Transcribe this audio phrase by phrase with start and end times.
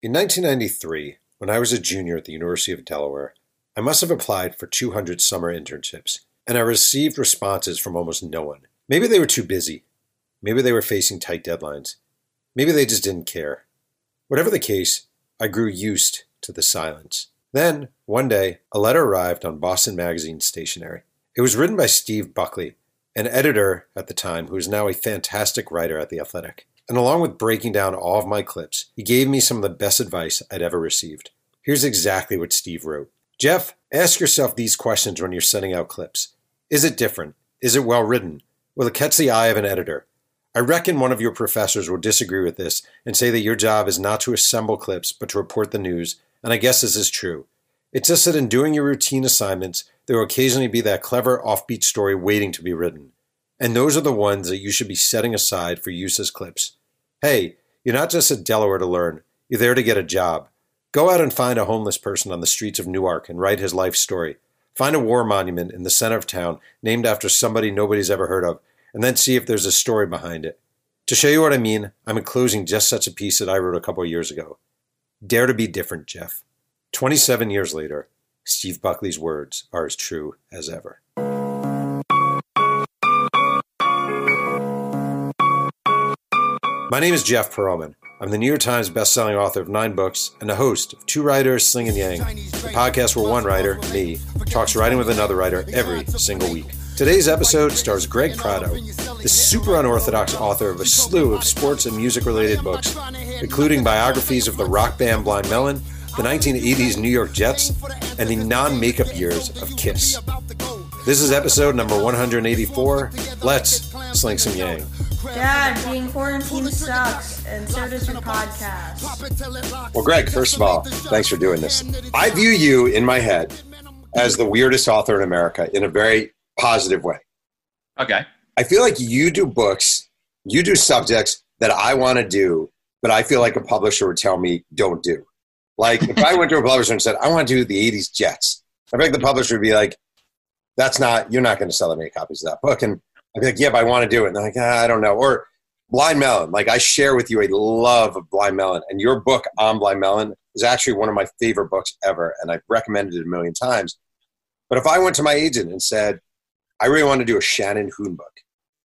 [0.00, 3.34] In 1993, when I was a junior at the University of Delaware,
[3.76, 8.42] I must have applied for 200 summer internships, and I received responses from almost no
[8.42, 8.60] one.
[8.88, 9.82] Maybe they were too busy.
[10.40, 11.96] Maybe they were facing tight deadlines.
[12.54, 13.64] Maybe they just didn't care.
[14.28, 15.08] Whatever the case,
[15.40, 17.26] I grew used to the silence.
[17.52, 21.02] Then, one day, a letter arrived on Boston Magazine stationery.
[21.36, 22.76] It was written by Steve Buckley,
[23.16, 26.96] an editor at the time who is now a fantastic writer at The Athletic and
[26.96, 30.00] along with breaking down all of my clips, he gave me some of the best
[30.00, 31.30] advice I'd ever received.
[31.62, 36.34] Here's exactly what Steve wrote Jeff, ask yourself these questions when you're sending out clips
[36.70, 37.34] Is it different?
[37.60, 38.42] Is it well written?
[38.74, 40.06] Will it catch the eye of an editor?
[40.54, 43.86] I reckon one of your professors will disagree with this and say that your job
[43.86, 47.10] is not to assemble clips but to report the news, and I guess this is
[47.10, 47.46] true.
[47.92, 51.84] It's just that in doing your routine assignments, there will occasionally be that clever offbeat
[51.84, 53.12] story waiting to be written.
[53.60, 56.77] And those are the ones that you should be setting aside for use as clips.
[57.20, 60.48] Hey, you're not just at Delaware to learn, you're there to get a job.
[60.92, 63.74] Go out and find a homeless person on the streets of Newark and write his
[63.74, 64.36] life story.
[64.76, 68.44] Find a war monument in the center of town named after somebody nobody's ever heard
[68.44, 68.60] of,
[68.94, 70.60] and then see if there's a story behind it.
[71.08, 73.76] To show you what I mean, I'm enclosing just such a piece that I wrote
[73.76, 74.58] a couple years ago.
[75.26, 76.44] Dare to be different, Jeff.
[76.92, 78.08] 27 years later,
[78.44, 81.00] Steve Buckley's words are as true as ever.
[86.90, 87.94] My name is Jeff Pearlman.
[88.18, 91.20] I'm the New York Times bestselling author of nine books and the host of Two
[91.22, 96.06] Writers, Slinging Yang, the podcast where one writer, me, talks writing with another writer every
[96.06, 96.64] single week.
[96.96, 98.74] Today's episode stars Greg Prato,
[99.20, 102.96] the super unorthodox author of a slew of sports and music related books,
[103.42, 105.82] including biographies of the rock band Blind Melon,
[106.16, 107.70] the 1980s New York Jets,
[108.18, 110.18] and the non makeup years of Kiss.
[111.04, 113.12] This is episode number 184.
[113.42, 114.86] Let's sling some Yang.
[115.24, 119.94] Dad, being quarantined sucks, and so does your podcast.
[119.94, 121.82] Well, Greg, first of all, thanks for doing this.
[122.14, 123.52] I view you in my head
[124.14, 127.18] as the weirdest author in America in a very positive way.
[127.98, 128.24] Okay.
[128.56, 130.08] I feel like you do books,
[130.44, 132.70] you do subjects that I want to do,
[133.02, 135.24] but I feel like a publisher would tell me don't do.
[135.76, 138.12] Like if I went to a publisher and said, I want to do the 80s
[138.12, 139.96] Jets, I think the publisher would be like,
[140.76, 142.82] that's not, you're not going to sell that many copies of that book.
[142.82, 143.00] And
[143.38, 144.28] I'd be like, yeah, but I want to do it.
[144.28, 145.14] And they're like, ah, I don't know.
[145.14, 145.46] Or
[145.90, 146.50] Blind Melon.
[146.50, 150.00] Like I share with you a love of Blind Melon, and your book on Blind
[150.00, 153.54] Melon is actually one of my favorite books ever, and I've recommended it a million
[153.54, 153.98] times.
[154.68, 156.20] But if I went to my agent and said,
[156.80, 158.32] I really want to do a Shannon Hoon book,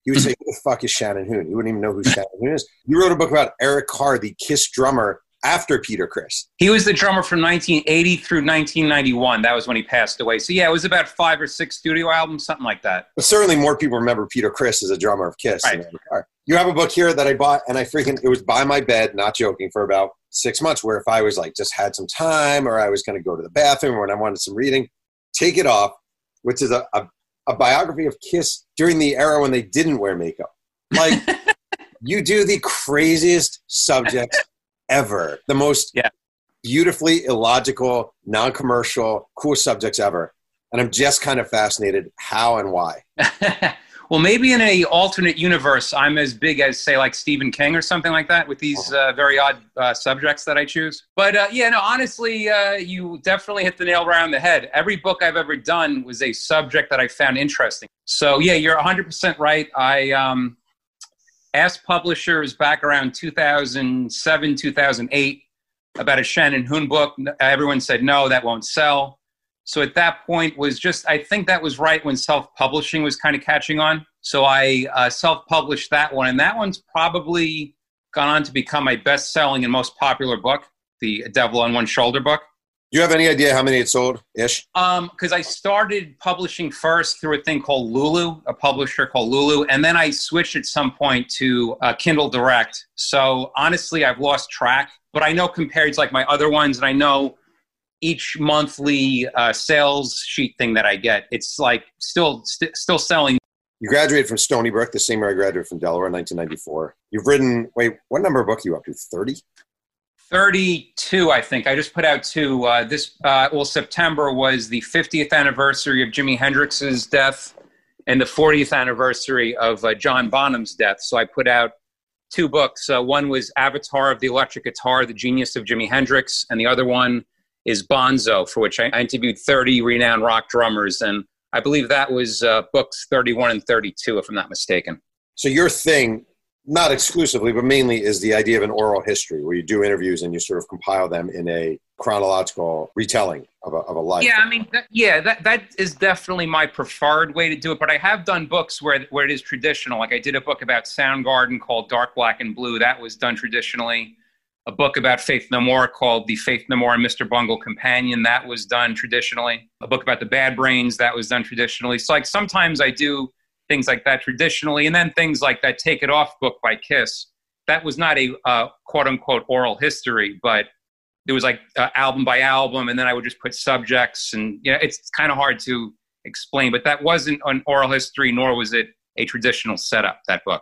[0.04, 1.48] he would say, Who the fuck is Shannon Hoon?
[1.48, 2.68] He wouldn't even know who Shannon Hoon is.
[2.86, 6.48] You wrote a book about Eric Carr, the Kiss drummer, after Peter Criss.
[6.58, 9.44] He was the drummer from 1980 through 1991.
[9.44, 10.40] That was when he passed away.
[10.40, 13.10] So yeah, it was about five or six studio albums, something like that.
[13.16, 15.64] But certainly more people remember Peter Criss as a drummer of Kiss.
[15.64, 15.86] Right.
[16.48, 18.82] You have a book here that I bought, and I freaking it was by my
[18.82, 20.84] bed, not joking, for about six months.
[20.84, 23.36] Where if I was like just had some time, or I was going to go
[23.36, 24.90] to the bathroom, or when I wanted some reading,
[25.34, 25.92] take it off,
[26.42, 27.08] which is a, a,
[27.48, 30.54] a biography of Kiss during the era when they didn't wear makeup.
[30.96, 31.20] Like
[32.02, 34.40] you do the craziest subjects
[34.90, 35.40] ever.
[35.48, 36.10] The most yeah.
[36.64, 40.34] beautifully illogical, non commercial, cool subjects ever.
[40.72, 43.04] And I'm just kind of fascinated how and why.
[44.10, 47.82] well, maybe in a alternate universe, I'm as big as, say, like Stephen King or
[47.82, 49.12] something like that with these uh-huh.
[49.12, 51.06] uh, very odd uh, subjects that I choose.
[51.16, 54.70] But uh, yeah, no, honestly, uh, you definitely hit the nail right on the head.
[54.74, 57.88] Every book I've ever done was a subject that I found interesting.
[58.06, 59.70] So yeah, you're 100% right.
[59.76, 60.58] I um,
[61.56, 65.42] asked publishers back around 2007, 2008
[65.98, 67.16] about a Shannon Hoon book.
[67.40, 69.20] Everyone said, no, that won't sell.
[69.64, 73.36] So at that point was just, I think that was right when self-publishing was kind
[73.36, 74.06] of catching on.
[74.22, 76.28] So I uh, self-published that one.
[76.28, 77.76] And that one's probably
[78.14, 80.64] gone on to become my best-selling and most popular book,
[81.02, 82.42] the Devil on One Shoulder book.
[82.96, 84.66] Do you have any idea how many it sold ish?
[84.74, 89.66] Um, because I started publishing first through a thing called Lulu, a publisher called Lulu,
[89.66, 92.88] and then I switched at some point to uh, Kindle Direct.
[92.96, 96.86] So honestly, I've lost track, but I know compared to like my other ones, and
[96.86, 97.36] I know
[98.00, 103.38] each monthly uh, sales sheet thing that I get, it's like still st- still selling.
[103.82, 106.96] You graduated from Stony Brook, the same year I graduated from Delaware in 1994.
[107.12, 108.94] You've written, wait, what number of book are you up to?
[108.94, 109.36] 30?
[110.30, 111.68] 32, I think.
[111.68, 112.66] I just put out two.
[112.66, 117.54] Uh, this, uh, well, September was the 50th anniversary of Jimi Hendrix's death
[118.08, 120.98] and the 40th anniversary of uh, John Bonham's death.
[121.02, 121.72] So I put out
[122.32, 122.90] two books.
[122.90, 126.68] Uh, one was Avatar of the Electric Guitar, The Genius of Jimi Hendrix, and the
[126.68, 127.24] other one
[127.66, 131.02] is Bonzo, for which I interviewed 30 renowned rock drummers.
[131.02, 131.24] And
[131.54, 135.02] I believe that was uh, books 31 and 32, if I'm not mistaken.
[135.36, 136.26] So your thing
[136.68, 140.24] not exclusively, but mainly is the idea of an oral history where you do interviews
[140.24, 144.24] and you sort of compile them in a chronological retelling of a, of a life.
[144.24, 147.80] Yeah, I mean, that, yeah, that, that is definitely my preferred way to do it.
[147.80, 150.00] But I have done books where, where it is traditional.
[150.00, 152.80] Like I did a book about Soundgarden called Dark, Black, and Blue.
[152.80, 154.16] That was done traditionally.
[154.68, 157.30] A book about Faith No More called The Faith No More and Mr.
[157.30, 158.24] Bungle Companion.
[158.24, 159.70] That was done traditionally.
[159.82, 160.98] A book about the Bad Brains.
[160.98, 162.00] That was done traditionally.
[162.00, 163.30] So like sometimes I do
[163.68, 164.86] things like that traditionally.
[164.86, 167.28] And then things like that Take It Off book by Kiss.
[167.68, 170.66] That was not a uh, quote unquote oral history, but
[171.28, 172.90] it was like uh, album by album.
[172.90, 174.34] And then I would just put subjects.
[174.34, 175.94] And, you know, it's kind of hard to
[176.26, 180.62] explain, but that wasn't an oral history, nor was it a traditional setup, that book.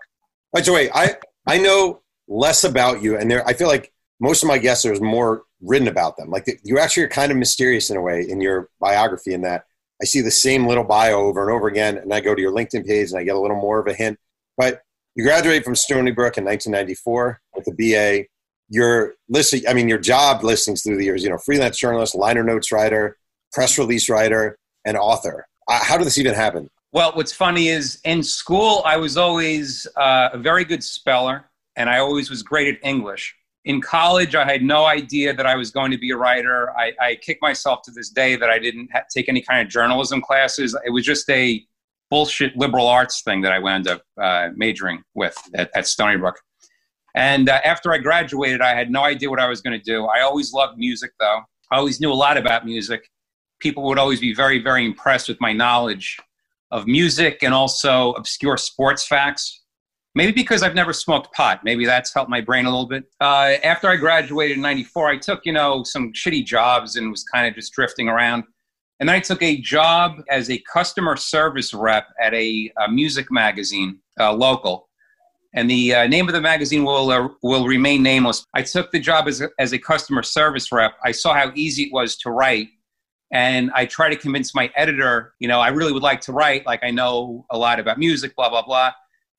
[0.54, 1.16] By the way, I,
[1.48, 5.02] I know less about you, and there, I feel like most of my guests, there's
[5.02, 6.30] more written about them.
[6.30, 9.66] Like you actually are kind of mysterious in a way in your biography in that
[10.04, 12.52] I see the same little bio over and over again, and I go to your
[12.52, 14.20] LinkedIn page and I get a little more of a hint.
[14.58, 14.82] But
[15.16, 18.28] you graduated from Stony Brook in 1994 with a BA.
[18.68, 22.44] Your listing, I mean, your job listings through the years, you know, freelance journalist, liner
[22.44, 23.16] notes writer,
[23.54, 25.48] press release writer, and author.
[25.70, 26.70] Uh, how did this even happen?
[26.92, 31.46] Well, what's funny is in school, I was always uh, a very good speller,
[31.78, 33.34] and I always was great at English
[33.66, 36.78] in college, I had no idea that I was going to be a writer.
[36.78, 39.72] I, I kick myself to this day that I didn't ha- take any kind of
[39.72, 40.76] journalism classes.
[40.86, 41.66] It was just a
[42.10, 46.40] bullshit liberal arts thing that I wound up uh, majoring with at, at Stony Brook.
[47.16, 50.06] And uh, after I graduated, I had no idea what I was going to do.
[50.08, 51.40] I always loved music, though.
[51.72, 53.10] I always knew a lot about music.
[53.60, 56.18] People would always be very, very impressed with my knowledge
[56.72, 59.63] of music and also obscure sports facts
[60.16, 61.62] maybe because I've never smoked pot.
[61.64, 63.06] Maybe that's helped my brain a little bit.
[63.20, 67.24] Uh, after I graduated in 94, I took, you know, some shitty jobs and was
[67.24, 68.44] kind of just drifting around.
[69.00, 73.32] And then I took a job as a customer service rep at a, a music
[73.32, 74.90] magazine, uh, local.
[75.56, 78.46] And the uh, name of the magazine will, uh, will remain nameless.
[78.54, 80.94] I took the job as a, as a customer service rep.
[81.04, 82.70] I saw how easy it was to write.
[83.32, 86.68] And I tried to convince my editor, you know, I really would like to write.
[86.68, 88.92] Like, I know a lot about music, blah, blah, blah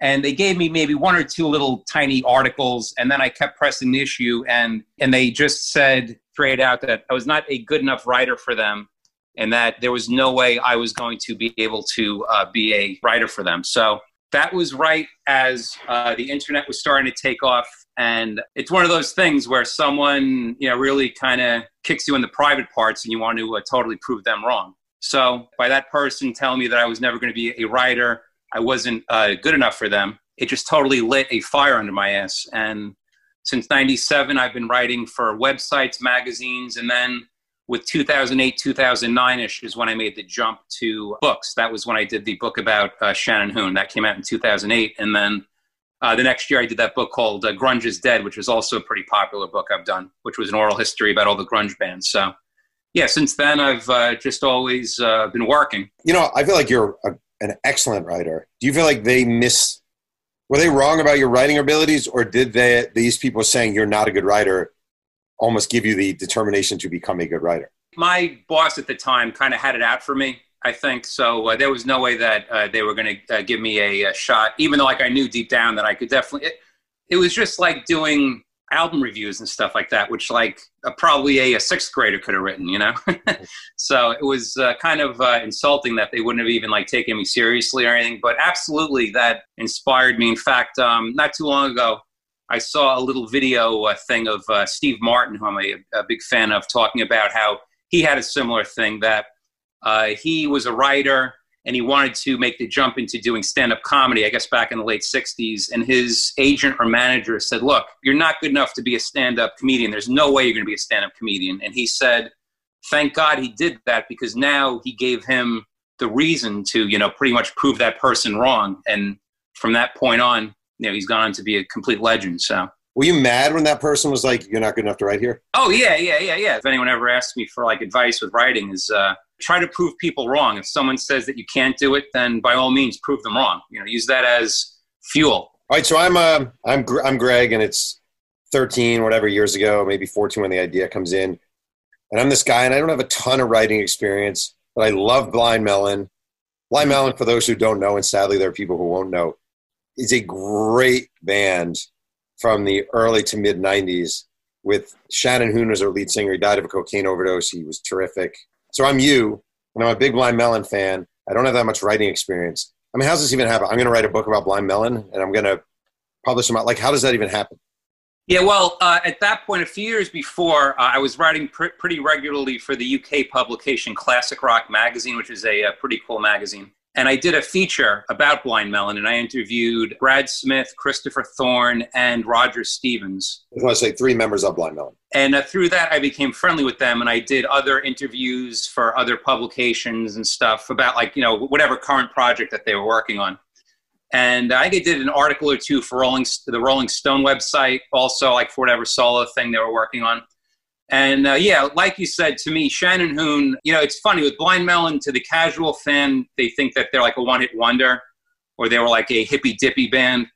[0.05, 3.59] and they gave me maybe one or two little tiny articles and then i kept
[3.59, 7.59] pressing the issue and and they just said straight out that i was not a
[7.65, 8.89] good enough writer for them
[9.37, 12.75] and that there was no way i was going to be able to uh, be
[12.75, 13.65] a writer for them.
[13.65, 14.01] So
[14.33, 18.83] that was right as uh, the internet was starting to take off and it's one
[18.83, 22.67] of those things where someone you know really kind of kicks you in the private
[22.75, 24.75] parts and you want to uh, totally prove them wrong.
[25.01, 28.23] So by that person telling me that i was never going to be a writer
[28.55, 30.19] I wasn't uh, good enough for them.
[30.37, 32.47] It just totally lit a fire under my ass.
[32.53, 32.95] And
[33.43, 37.27] since 97, I've been writing for websites, magazines, and then
[37.67, 41.55] with 2008, 2009 ish is when I made the jump to books.
[41.55, 43.75] That was when I did the book about uh, Shannon Hoon.
[43.75, 44.95] That came out in 2008.
[44.99, 45.45] And then
[46.03, 48.49] uh, the next year, I did that book called uh, Grunge is Dead, which was
[48.49, 51.47] also a pretty popular book I've done, which was an oral history about all the
[51.47, 52.11] grunge bands.
[52.11, 52.33] So,
[52.93, 55.91] yeah, since then, I've uh, just always uh, been working.
[56.05, 58.47] You know, I feel like you're a an excellent writer.
[58.61, 59.81] Do you feel like they miss?
[60.49, 64.09] Were they wrong about your writing abilities, or did they these people saying you're not
[64.09, 64.73] a good writer
[65.39, 67.71] almost give you the determination to become a good writer?
[67.97, 70.41] My boss at the time kind of had it out for me.
[70.65, 71.47] I think so.
[71.49, 74.11] Uh, there was no way that uh, they were going to uh, give me a,
[74.11, 76.49] a, shot, even though like I knew deep down that I could definitely.
[76.49, 76.55] It,
[77.11, 78.43] it was just like doing
[78.73, 82.35] album reviews and stuff like that, which like uh, probably a, a, sixth grader could
[82.35, 82.95] have written, you know.
[83.77, 87.17] so it was uh, kind of uh, insulting that they wouldn't have even like taken
[87.17, 88.21] me seriously or anything.
[88.23, 90.29] But absolutely, that inspired me.
[90.29, 92.01] In fact, um, not too long ago,
[92.51, 96.05] I saw a little video uh, thing of uh, Steve Martin, who I'm a, a,
[96.07, 99.27] big fan of, talking about how he had a similar thing that
[100.19, 101.35] he was a writer
[101.67, 104.79] and he wanted to make the jump into doing stand-up comedy i guess back in
[104.79, 108.83] the late 60s and his agent or manager said look you're not good enough to
[108.83, 109.91] be a stand-up comedian.
[109.91, 111.61] There's no way you're going to be a stand-up comedian.
[111.63, 112.31] And he said
[112.91, 115.65] thank god he did that because now he gave him
[115.99, 118.83] the reason to you know pretty much prove that person wrong.
[118.87, 119.17] And
[119.55, 122.69] from that point on you know he's gone on to be a complete legend so.
[122.97, 125.43] Were you mad when that person was like, "You're not good enough to write here"?
[125.55, 126.59] Oh yeah, yeah, yeah, yeah.
[126.59, 129.97] If anyone ever asks me for like advice with writing, is uh, try to prove
[129.99, 130.59] people wrong.
[130.59, 133.61] If someone says that you can't do it, then by all means prove them wrong.
[133.71, 135.51] You know, use that as fuel.
[135.71, 138.01] All right, so I'm uh, I'm I'm Greg, and it's
[138.53, 141.39] 13 whatever years ago, maybe 14 when the idea comes in,
[142.11, 144.91] and I'm this guy, and I don't have a ton of writing experience, but I
[144.91, 146.11] love Blind Melon.
[146.71, 149.37] Blind Melon, for those who don't know, and sadly there are people who won't know,
[149.97, 151.77] is a great band
[152.39, 154.25] from the early to mid 90s
[154.63, 156.33] with Shannon Hoon as our lead singer.
[156.33, 157.51] He died of a cocaine overdose.
[157.51, 158.37] He was terrific.
[158.75, 159.41] So I'm you,
[159.77, 161.07] and I'm a big Blind Melon fan.
[161.31, 162.75] I don't have that much writing experience.
[162.93, 163.69] I mean, how's this even happen?
[163.69, 165.63] I'm going to write a book about Blind Melon, and I'm going to
[166.25, 166.67] publish them out?
[166.67, 167.57] Like, how does that even happen?
[168.27, 171.77] Yeah, well, uh, at that point, a few years before, uh, I was writing pr-
[171.79, 176.19] pretty regularly for the UK publication Classic Rock Magazine, which is a, a, pretty cool
[176.19, 176.73] magazine.
[176.97, 181.85] And I did a feature about Blind Melon, and I interviewed Brad Smith, Christopher Thorne,
[181.93, 183.47] and Roger Stevens.
[183.59, 184.95] I want to say three members of Blind Melon.
[185.13, 188.97] And uh, through that, I became friendly with them, and I did other interviews for
[188.97, 193.19] other publications and stuff about, like, you know, whatever current project that they were working
[193.19, 193.39] on.
[194.13, 197.81] And I think I did an article or two for Rolling, the Rolling Stone website,
[197.93, 200.23] also like for whatever solo thing they were working on.
[200.91, 204.37] And uh, yeah, like you said to me, Shannon Hoon, you know, it's funny with
[204.37, 208.01] Blind Melon to the casual fan, they think that they're like a one hit wonder
[208.59, 210.27] or they were like a hippy dippy band.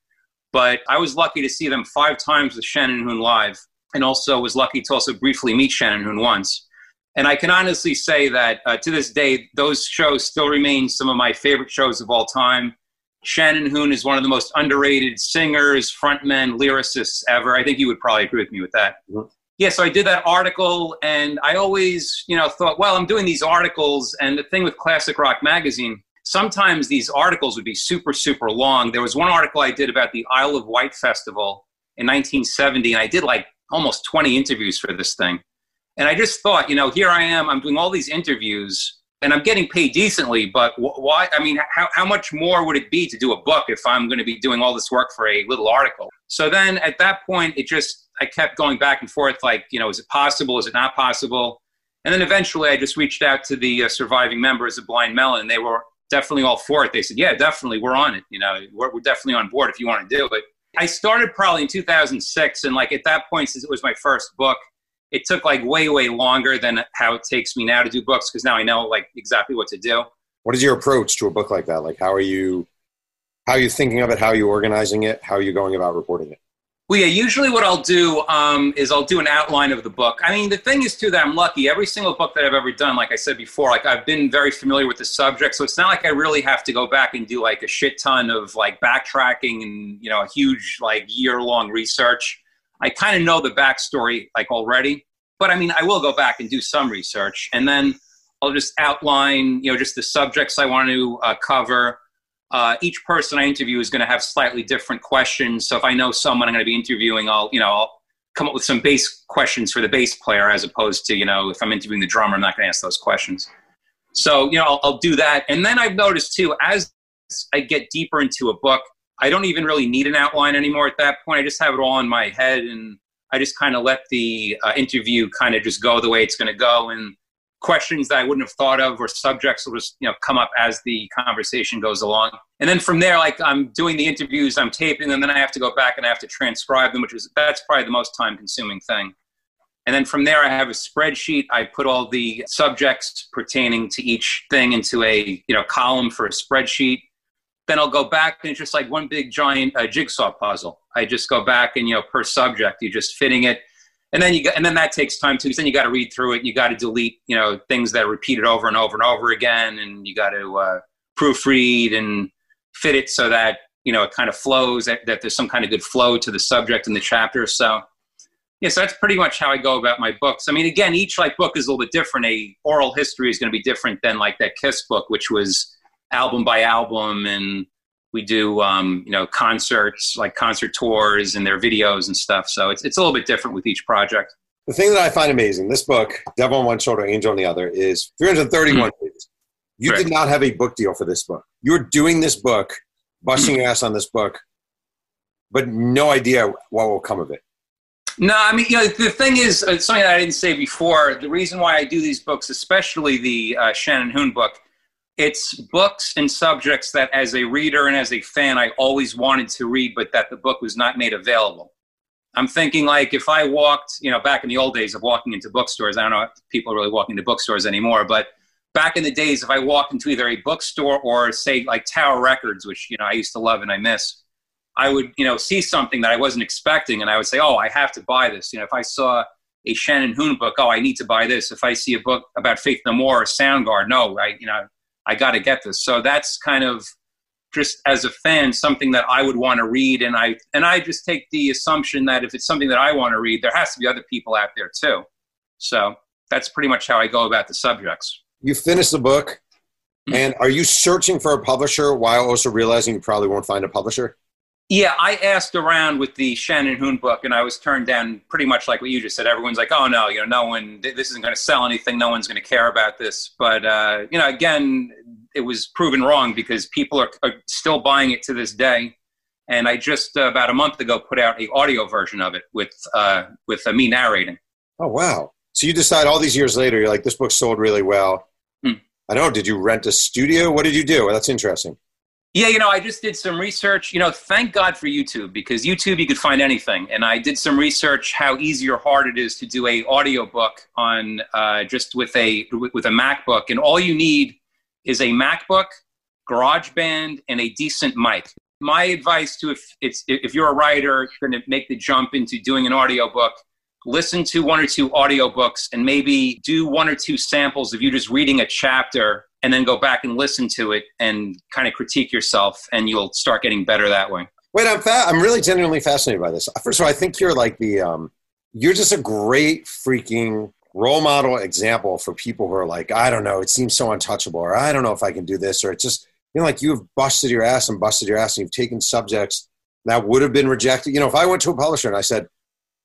[0.52, 3.58] But I was lucky to see them five times with Shannon Hoon live
[3.94, 6.66] and also was lucky to also briefly meet Shannon Hoon once.
[7.16, 11.08] And I can honestly say that uh, to this day, those shows still remain some
[11.08, 12.74] of my favorite shows of all time.
[13.24, 17.56] Shannon Hoon is one of the most underrated singers, frontmen, lyricists ever.
[17.56, 18.96] I think you would probably agree with me with that.
[19.10, 19.28] Mm-hmm.
[19.58, 23.26] Yeah, so I did that article, and I always, you know, thought, well, I'm doing
[23.26, 28.12] these articles, and the thing with Classic Rock Magazine, sometimes these articles would be super,
[28.12, 28.92] super long.
[28.92, 33.02] There was one article I did about the Isle of Wight Festival in 1970, and
[33.02, 35.40] I did like almost 20 interviews for this thing.
[35.96, 39.32] And I just thought, you know, here I am, I'm doing all these interviews, and
[39.34, 41.28] I'm getting paid decently, but why?
[41.36, 44.06] I mean, how, how much more would it be to do a book if I'm
[44.06, 46.08] going to be doing all this work for a little article?
[46.28, 49.78] So then at that point, it just, I kept going back and forth like, you
[49.78, 50.58] know, is it possible?
[50.58, 51.60] Is it not possible?
[52.04, 55.42] And then eventually I just reached out to the uh, surviving members of Blind Melon.
[55.42, 56.92] And they were definitely all for it.
[56.92, 58.24] They said, yeah, definitely, we're on it.
[58.30, 60.44] You know, we're, we're definitely on board if you want to do it.
[60.76, 62.64] I started probably in 2006.
[62.64, 64.58] And like at that point, since it was my first book,
[65.10, 68.30] it took like way way longer than how it takes me now to do books
[68.30, 70.04] because now i know like exactly what to do
[70.42, 72.66] what is your approach to a book like that like how are you
[73.46, 75.74] how are you thinking of it how are you organizing it how are you going
[75.74, 76.38] about reporting it
[76.88, 80.20] well yeah usually what i'll do um, is i'll do an outline of the book.
[80.24, 81.68] I mean the thing is too that i'm lucky.
[81.68, 84.50] Every single book that i've ever done like i said before like i've been very
[84.50, 87.26] familiar with the subject so it's not like i really have to go back and
[87.26, 91.40] do like a shit ton of like backtracking and you know a huge like year
[91.40, 92.42] long research.
[92.80, 95.04] I kind of know the backstory like already,
[95.38, 97.98] but I mean, I will go back and do some research, and then
[98.40, 101.98] I'll just outline, you know, just the subjects I want to uh, cover.
[102.50, 105.68] Uh, each person I interview is going to have slightly different questions.
[105.68, 107.92] So if I know someone I'm going to be interviewing, I'll, you know, I'll
[108.34, 111.50] come up with some bass questions for the bass player, as opposed to, you know,
[111.50, 113.50] if I'm interviewing the drummer, I'm not going to ask those questions.
[114.14, 116.92] So you know, I'll, I'll do that, and then I've noticed too, as
[117.52, 118.82] I get deeper into a book,
[119.20, 121.40] I don't even really need an outline anymore at that point.
[121.40, 122.98] I just have it all in my head and
[123.32, 126.36] I just kind of let the uh, interview kind of just go the way it's
[126.36, 126.90] going to go.
[126.90, 127.16] And
[127.60, 130.50] questions that I wouldn't have thought of or subjects will just, you know, come up
[130.58, 132.30] as the conversation goes along.
[132.60, 135.50] And then from there, like I'm doing the interviews, I'm taping them, then I have
[135.52, 138.14] to go back and I have to transcribe them, which is, that's probably the most
[138.16, 139.12] time consuming thing.
[139.86, 141.46] And then from there, I have a spreadsheet.
[141.50, 146.26] I put all the subjects pertaining to each thing into a, you know, column for
[146.26, 147.00] a spreadsheet
[147.68, 150.80] then I'll go back and it's just like one big giant uh, jigsaw puzzle.
[150.96, 153.60] I just go back and you know per subject you're just fitting it,
[154.12, 155.48] and then you get, and then that takes time too.
[155.48, 156.44] Because then you got to read through it.
[156.44, 159.30] You got to delete you know things that are repeated over and over and over
[159.30, 160.80] again, and you got to uh,
[161.18, 162.30] proofread and
[162.74, 164.86] fit it so that you know it kind of flows.
[164.86, 167.46] That, that there's some kind of good flow to the subject in the chapter.
[167.46, 167.80] So
[168.60, 170.46] yeah, so that's pretty much how I go about my books.
[170.48, 172.26] I mean, again, each like book is a little bit different.
[172.26, 175.76] A oral history is going to be different than like that Kiss book, which was
[176.10, 177.66] album by album and
[178.12, 182.70] we do um, you know concerts like concert tours and their videos and stuff so
[182.70, 184.34] it's, it's a little bit different with each project
[184.66, 187.44] the thing that i find amazing this book devil on one shoulder angel on the
[187.44, 189.04] other is 331 mm-hmm.
[189.04, 189.28] pages
[189.78, 189.98] you right.
[189.98, 192.74] did not have a book deal for this book you're doing this book
[193.22, 194.38] busting your ass on this book
[195.50, 197.40] but no idea what will come of it
[198.20, 201.18] no, I mean, you know, the thing is, uh, something that I didn't say before.
[201.20, 204.58] The reason why I do these books, especially the uh, Shannon Hoon book,
[205.18, 209.48] it's books and subjects that as a reader and as a fan i always wanted
[209.48, 211.72] to read but that the book was not made available.
[212.34, 215.32] I'm thinking like if i walked you know back in the old days of walking
[215.32, 218.28] into bookstores i don't know if people really walking into bookstores anymore but
[218.74, 222.20] back in the days if i walked into either a bookstore or say like tower
[222.20, 224.22] records which you know i used to love and i miss
[224.76, 227.56] i would you know see something that i wasn't expecting and i would say oh
[227.56, 228.52] i have to buy this.
[228.52, 229.24] You know if i saw
[229.66, 231.50] a shannon hoon book oh i need to buy this.
[231.50, 234.68] If i see a book about faith no more or soundgarden no i you know
[235.08, 235.82] I got to get this.
[235.82, 236.86] So that's kind of
[237.54, 240.80] just as a fan something that I would want to read, and I and I
[240.80, 243.72] just take the assumption that if it's something that I want to read, there has
[243.74, 245.02] to be other people out there too.
[245.56, 245.94] So
[246.30, 248.22] that's pretty much how I go about the subjects.
[248.42, 249.40] You finish the book,
[250.08, 250.14] mm-hmm.
[250.14, 253.68] and are you searching for a publisher while also realizing you probably won't find a
[253.68, 254.16] publisher?
[254.68, 258.44] Yeah, I asked around with the Shannon Hoon book, and I was turned down pretty
[258.44, 259.26] much like what you just said.
[259.26, 260.80] Everyone's like, "Oh no, you know, no one.
[260.82, 261.98] This isn't going to sell anything.
[261.98, 264.90] No one's going to care about this." But uh, you know, again,
[265.34, 268.94] it was proven wrong because people are, are still buying it to this day.
[269.48, 272.42] And I just uh, about a month ago put out a audio version of it
[272.52, 274.38] with uh, with uh, me narrating.
[274.78, 275.32] Oh wow!
[275.54, 278.28] So you decide all these years later, you're like, this book sold really well.
[278.62, 278.74] Hmm.
[279.08, 279.30] I don't know.
[279.30, 280.50] Did you rent a studio?
[280.50, 281.06] What did you do?
[281.06, 281.78] Well, that's interesting.
[282.34, 283.92] Yeah, you know, I just did some research.
[283.92, 286.86] You know, thank God for YouTube because YouTube you could find anything.
[286.90, 290.26] And I did some research how easy or hard it is to do a audio
[290.26, 294.34] book on uh, just with a with a MacBook, and all you need
[294.84, 295.66] is a MacBook,
[296.28, 298.30] GarageBand, and a decent mic.
[298.60, 302.38] My advice to if it's if you're a writer going to make the jump into
[302.40, 303.32] doing an audiobook,
[303.86, 307.90] listen to one or two audiobooks and maybe do one or two samples of you
[307.90, 311.74] just reading a chapter and then go back and listen to it and kind of
[311.74, 314.28] critique yourself and you'll start getting better that way.
[314.52, 316.48] Wait, I'm fa- I'm really genuinely fascinated by this.
[316.62, 318.10] First of all, I think you're like the um,
[318.52, 323.24] you're just a great freaking role model example for people who are like, I don't
[323.24, 325.72] know, it seems so untouchable, or I don't know if I can do this, or
[325.72, 328.52] it's just you know, like you've busted your ass and busted your ass, and you've
[328.52, 329.48] taken subjects
[329.84, 330.94] that would have been rejected.
[330.94, 332.26] You know, if I went to a publisher and I said,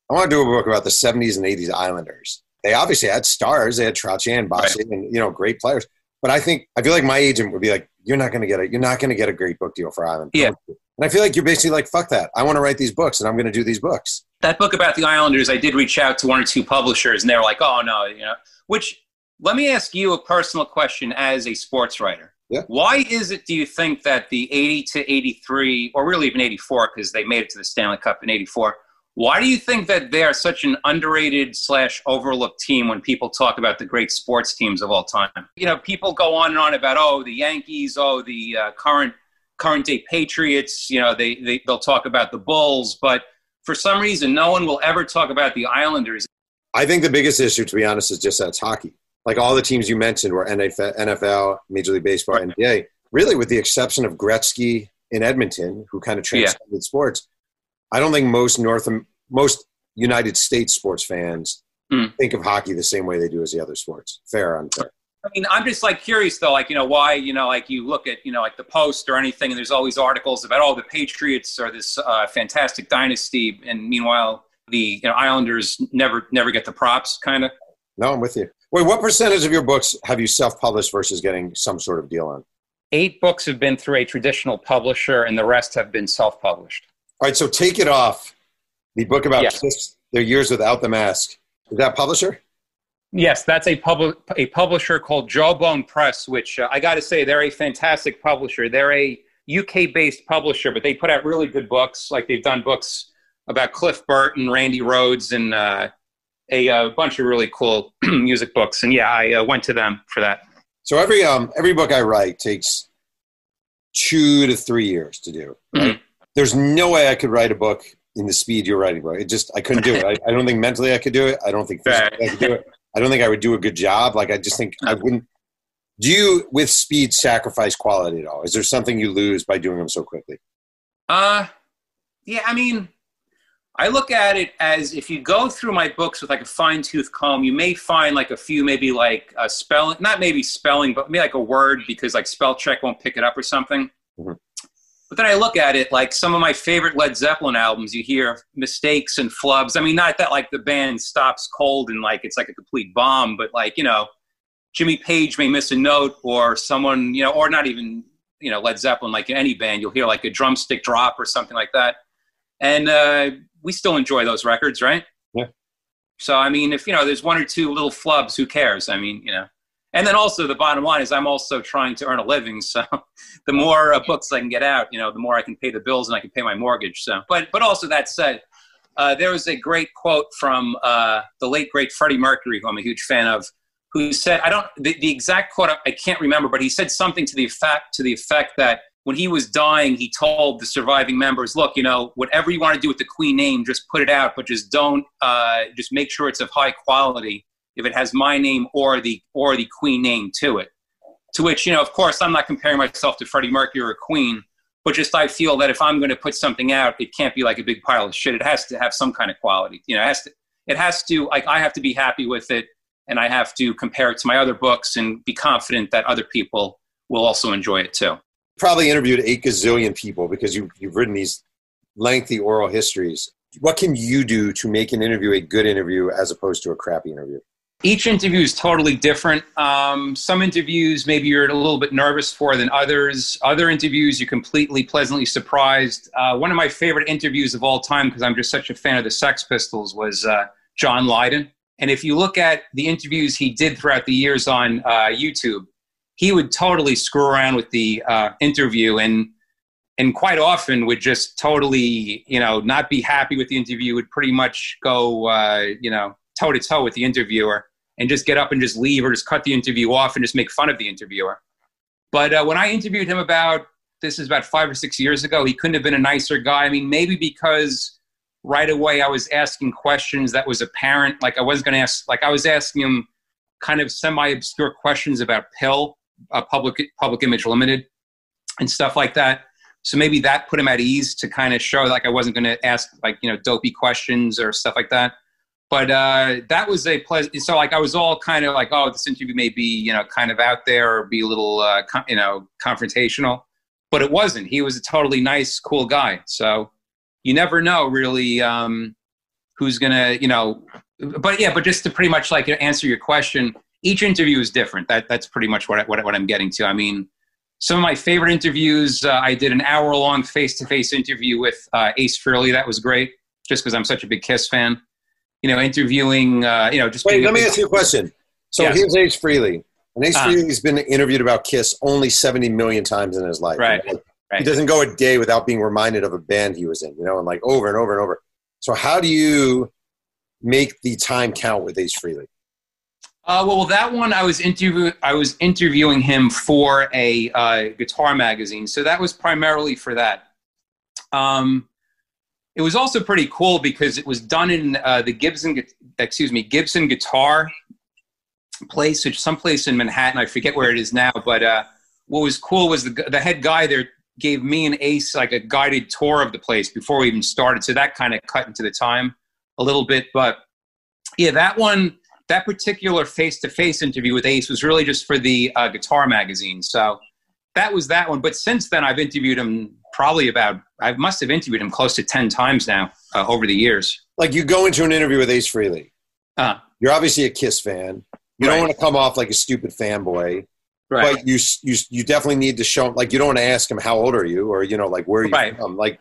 [0.10, 3.26] I want to do a book about the 70s and 80s Islanders, they obviously had
[3.26, 4.92] stars, they had Trottier and Bossy, right.
[4.92, 5.86] and you know, great players.
[6.24, 8.48] But I think I feel like my agent would be like, "You're not going to
[8.48, 8.72] get it.
[8.72, 10.54] You're not going to get a great book deal for Island." Yeah.
[10.68, 12.32] And I feel like you're basically like, "Fuck that.
[12.34, 14.74] I want to write these books, and I'm going to do these books." That book
[14.74, 17.44] about the Islanders, I did reach out to one or two publishers, and they were
[17.44, 18.36] like, "Oh no," you know.
[18.68, 19.04] Which
[19.42, 22.34] let me ask you a personal question as a sports writer.
[22.50, 22.62] Yeah.
[22.68, 26.92] Why is it, do you think, that the 80 to 83, or really even 84,
[26.96, 28.78] because they made it to the Stanley Cup in 84,
[29.16, 33.30] why do you think that they are such an underrated slash overlooked team when people
[33.30, 35.30] talk about the great sports teams of all time?
[35.56, 39.14] You know, people go on and on about oh the Yankees, oh the uh, current
[39.58, 40.90] current day Patriots.
[40.90, 43.24] You know, they, they they'll talk about the Bulls, but
[43.64, 46.26] for some reason, no one will ever talk about the Islanders.
[46.74, 48.96] I think the biggest issue, to be honest, is just that it's hockey.
[49.26, 52.40] Like all the teams you mentioned were NFL, Major League Baseball.
[52.40, 52.86] NBA.
[53.12, 56.80] Really, with the exception of Gretzky in Edmonton, who kind of transcended yeah.
[56.80, 57.28] sports
[57.94, 58.90] I don't think most North
[59.30, 62.14] most United States sports fans mm.
[62.18, 64.22] think of hockey the same way they do as the other sports.
[64.30, 64.92] Fair, unfair.
[65.24, 67.88] I mean, I'm just like curious though, like you know why you know like you
[67.88, 70.60] look at you know like the Post or anything, and there's all these articles about
[70.62, 76.28] oh the Patriots are this uh, fantastic dynasty, and meanwhile the you know, Islanders never
[76.32, 77.52] never get the props, kind of.
[77.98, 78.50] No, I'm with you.
[78.72, 82.28] Wait, what percentage of your books have you self-published versus getting some sort of deal
[82.28, 82.44] on?
[82.92, 86.88] Eight books have been through a traditional publisher, and the rest have been self-published.
[87.24, 88.36] All right, so take it off.
[88.98, 89.62] The book about yes.
[89.62, 91.38] Kiss, their years without the mask.
[91.72, 92.42] Is that publisher?
[93.14, 97.24] Yes, that's a pub- a publisher called Jawbone Press, which uh, I got to say
[97.24, 98.68] they're a fantastic publisher.
[98.68, 99.18] They're a
[99.50, 102.12] UK based publisher, but they put out really good books.
[102.12, 103.14] Like they've done books
[103.48, 105.88] about Cliff Burton, Randy Rhoads, and uh,
[106.52, 108.84] a, a, uh, bunch of really cool music books.
[108.84, 110.42] And yeah, I uh, went to them for that.
[110.82, 112.90] So every um every book I write takes
[113.94, 115.56] two to three years to do.
[115.74, 115.84] Right?
[115.84, 116.04] Mm-hmm
[116.36, 117.84] there's no way I could write a book
[118.16, 119.20] in the speed you're writing book.
[119.20, 120.06] It just I couldn't do it.
[120.06, 121.40] I, I don't think mentally I could do it.
[121.46, 122.66] I don't think physically I could do it.
[122.96, 124.16] I don't think I would do a good job.
[124.16, 125.26] Like I just think I wouldn't.
[126.00, 128.44] Do you with speed sacrifice quality at all?
[128.44, 130.38] Is there something you lose by doing them so quickly?
[131.10, 131.48] Uh,
[132.26, 132.42] yeah.
[132.46, 132.88] I mean,
[133.78, 136.82] I look at it as if you go through my books with like a fine
[136.82, 140.94] tooth comb, you may find like a few, maybe like a spelling, not maybe spelling,
[140.94, 143.90] but maybe like a word because like spell check won't pick it up or something.
[144.20, 144.34] Mm-hmm.
[145.10, 148.04] But then I look at it like some of my favorite Led Zeppelin albums, you
[148.04, 149.78] hear mistakes and flubs.
[149.78, 152.94] I mean, not that like the band stops cold and like it's like a complete
[152.96, 154.08] bomb, but like, you know,
[154.74, 158.04] Jimmy Page may miss a note or someone, you know, or not even,
[158.40, 161.26] you know, Led Zeppelin, like in any band, you'll hear like a drumstick drop or
[161.26, 161.98] something like that.
[162.60, 165.04] And uh, we still enjoy those records, right?
[165.36, 165.46] Yeah.
[166.18, 168.90] So, I mean, if, you know, there's one or two little flubs, who cares?
[168.90, 169.46] I mean, you know
[169.94, 172.62] and then also the bottom line is i'm also trying to earn a living.
[172.62, 172.84] So
[173.48, 175.72] the more uh, books i can get out you know the more i can pay
[175.72, 177.04] the bills and i can pay my mortgage.
[177.04, 178.42] So but but also that said
[178.96, 182.78] uh, there was a great quote from uh, the late great freddie mercury who i'm
[182.78, 183.46] a huge fan of
[183.94, 187.26] who said i don't the, the exact quote i can't remember but he said something
[187.26, 191.18] to the effect to the effect that when he was dying he told the surviving
[191.18, 194.02] members look you know whatever you want to do with the queen name just put
[194.02, 197.46] it out but just don't uh, just make sure it's of high quality
[197.76, 200.70] if it has my name or the or the Queen name to it.
[201.36, 204.44] To which, you know, of course, I'm not comparing myself to Freddie Mercury or Queen,
[204.86, 207.44] but just I feel that if I'm going to put something out, it can't be
[207.44, 208.36] like a big pile of shit.
[208.36, 209.82] It has to have some kind of quality.
[209.88, 210.32] You know, it has to.
[210.66, 212.68] It has to like I have to be happy with it,
[213.08, 216.24] and I have to compare it to my other books and be confident that other
[216.24, 218.18] people will also enjoy it too.
[218.58, 221.44] Probably interviewed eight gazillion people because you you've written these
[221.96, 223.32] lengthy oral histories.
[223.60, 226.76] What can you do to make an interview a good interview as opposed to a
[226.76, 227.40] crappy interview?
[227.86, 229.44] Each interview is totally different.
[229.58, 233.38] Um, some interviews maybe you're a little bit nervous for than others.
[233.42, 236.10] Other interviews you're completely pleasantly surprised.
[236.16, 238.96] Uh, one of my favorite interviews of all time, because I'm just such a fan
[238.96, 240.46] of the Sex Pistols, was uh,
[240.78, 241.52] John Lydon.
[241.78, 245.66] And if you look at the interviews he did throughout the years on uh, YouTube,
[246.16, 249.28] he would totally screw around with the uh, interview and
[249.98, 254.10] and quite often would just totally you know not be happy with the interview would
[254.10, 257.66] pretty much go uh, you know toe to toe with the interviewer
[257.98, 260.36] and just get up and just leave or just cut the interview off and just
[260.36, 261.40] make fun of the interviewer.
[262.12, 263.68] But uh, when I interviewed him about
[264.02, 266.66] this is about five or six years ago, he couldn't have been a nicer guy.
[266.66, 268.00] I mean, maybe because
[268.44, 271.22] right away I was asking questions that was apparent.
[271.22, 273.08] Like I wasn't going to ask, like I was asking him
[273.62, 275.98] kind of semi-obscure questions about Pill,
[276.32, 277.86] uh, Public Public Image Limited,
[278.60, 279.46] and stuff like that.
[279.84, 282.46] So maybe that put him at ease to kind of show like I wasn't going
[282.46, 285.14] to ask like you know dopey questions or stuff like that
[285.74, 287.36] but uh, that was a pleasant.
[287.42, 290.04] So like I was all kind of like, oh, this interview may be you know
[290.04, 293.42] kind of out there or be a little uh, you know confrontational,
[293.90, 294.46] but it wasn't.
[294.46, 296.22] He was a totally nice, cool guy.
[296.28, 296.70] So
[297.24, 298.96] you never know really um,
[299.58, 300.64] who's gonna you know.
[301.00, 304.88] But yeah, but just to pretty much like answer your question, each interview is different.
[304.90, 306.66] That that's pretty much what I, what, what I'm getting to.
[306.66, 307.10] I mean.
[307.60, 311.40] Some of my favorite interviews, uh, I did an hour long face to face interview
[311.40, 312.52] with uh, Ace Frehley.
[312.52, 313.14] That was great,
[313.48, 314.82] just because I'm such a big Kiss fan
[315.44, 317.06] you know, interviewing, uh, you know, just.
[317.06, 318.12] Wait, let me ask you a question.
[318.50, 318.78] So yes.
[318.78, 319.64] here's Ace Frehley.
[319.96, 323.60] And Ace uh, Frehley's been interviewed about Kiss only 70 million times in his life.
[323.60, 323.84] Right.
[323.86, 324.02] You know?
[324.32, 324.40] right.
[324.40, 327.04] He doesn't go a day without being reminded of a band he was in, you
[327.04, 328.22] know, and like over and over and over.
[328.60, 329.72] So how do you
[330.42, 332.26] make the time count with Ace Frehley?
[333.26, 338.16] Uh, well, that one I was interview I was interviewing him for a uh, guitar
[338.16, 340.28] magazine, so that was primarily for that.
[341.14, 341.70] Um,
[342.56, 345.64] it was also pretty cool because it was done in uh, the Gibson,
[345.98, 347.52] excuse me, Gibson Guitar
[348.70, 350.20] place, which someplace in Manhattan.
[350.20, 351.64] I forget where it is now, but uh,
[352.08, 353.90] what was cool was the the head guy there
[354.20, 357.64] gave me and Ace like a guided tour of the place before we even started.
[357.64, 359.16] So that kind of cut into the time
[359.58, 360.38] a little bit, but
[361.18, 365.18] yeah, that one, that particular face to face interview with Ace was really just for
[365.18, 366.62] the uh, guitar magazine.
[366.62, 367.00] So
[367.56, 368.20] that was that one.
[368.20, 372.04] But since then, I've interviewed him probably about I must have interviewed him close to
[372.04, 374.06] ten times now uh, over the years.
[374.18, 375.92] Like you go into an interview with Ace Frehley,
[376.38, 378.04] uh, you're obviously a Kiss fan.
[378.40, 378.56] You right.
[378.56, 380.46] don't want to come off like a stupid fanboy,
[380.90, 381.16] right.
[381.16, 382.96] but you you you definitely need to show him.
[382.96, 385.06] like you don't want to ask him how old are you or you know like
[385.06, 385.56] where are you right.
[385.56, 385.78] from.
[385.78, 386.00] Like,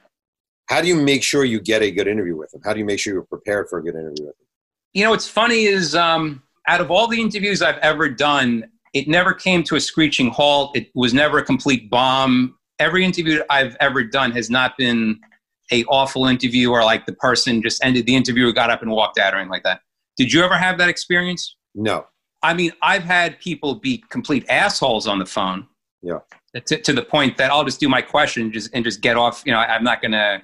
[0.66, 2.62] how do you make sure you get a good interview with him?
[2.64, 4.46] How do you make sure you're prepared for a good interview with him?
[4.94, 9.08] You know, what's funny is um, out of all the interviews I've ever done, it
[9.08, 10.76] never came to a screeching halt.
[10.76, 15.20] It was never a complete bomb every interview I've ever done has not been
[15.70, 18.90] a awful interview or like the person just ended the interview or got up and
[18.90, 19.80] walked out or anything like that.
[20.16, 21.56] Did you ever have that experience?
[21.74, 22.06] No.
[22.42, 25.66] I mean, I've had people be complete assholes on the phone.
[26.02, 26.18] Yeah.
[26.66, 29.16] To, to the point that I'll just do my question and just and just get
[29.16, 29.42] off.
[29.46, 30.42] You know, I'm not gonna,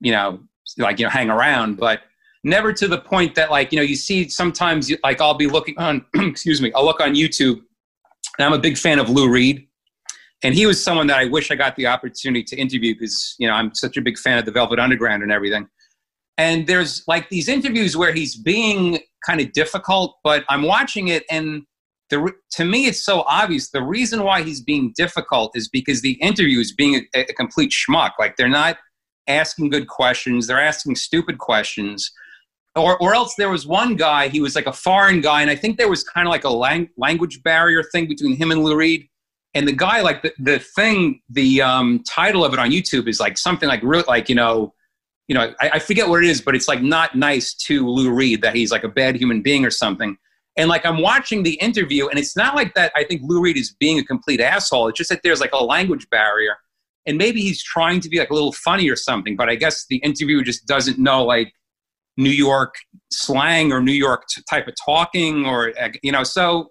[0.00, 0.40] you know,
[0.78, 1.76] like you know, hang around.
[1.76, 2.00] But
[2.44, 5.78] never to the point that like you know, you see sometimes like I'll be looking
[5.78, 6.04] on.
[6.14, 6.72] excuse me.
[6.74, 7.60] I'll look on YouTube,
[8.38, 9.66] and I'm a big fan of Lou Reed
[10.42, 13.46] and he was someone that I wish I got the opportunity to interview because you
[13.46, 15.68] know I'm such a big fan of the Velvet Underground and everything.
[16.38, 21.24] And there's like these interviews where he's being kind of difficult, but I'm watching it
[21.30, 21.64] and
[22.08, 23.70] the, to me it's so obvious.
[23.70, 27.70] The reason why he's being difficult is because the interview is being a, a complete
[27.70, 28.12] schmuck.
[28.18, 28.78] Like they're not
[29.28, 32.10] asking good questions; they're asking stupid questions.
[32.76, 35.56] Or, or else there was one guy, he was like a foreign guy, and I
[35.56, 38.76] think there was kind of like a lang- language barrier thing between him and Lou
[38.76, 39.08] Reed.
[39.54, 43.18] And the guy like the, the thing the um, title of it on youtube is
[43.18, 44.72] like something like real like you know
[45.26, 48.10] you know I, I, forget what it is but it's like not nice to lou
[48.12, 50.16] reed that he's like a bad human being or something.
[50.56, 53.56] And like i'm watching the interview and it's not like that i think lou reed
[53.56, 56.56] is being a complete asshole it's just that there's like a language barrier.
[57.06, 59.86] And maybe he's trying to be like a little funny or something but i guess
[59.86, 61.52] the interviewer just doesn't know like
[62.20, 62.74] new york
[63.10, 66.70] slang or new york t- type of talking or you know so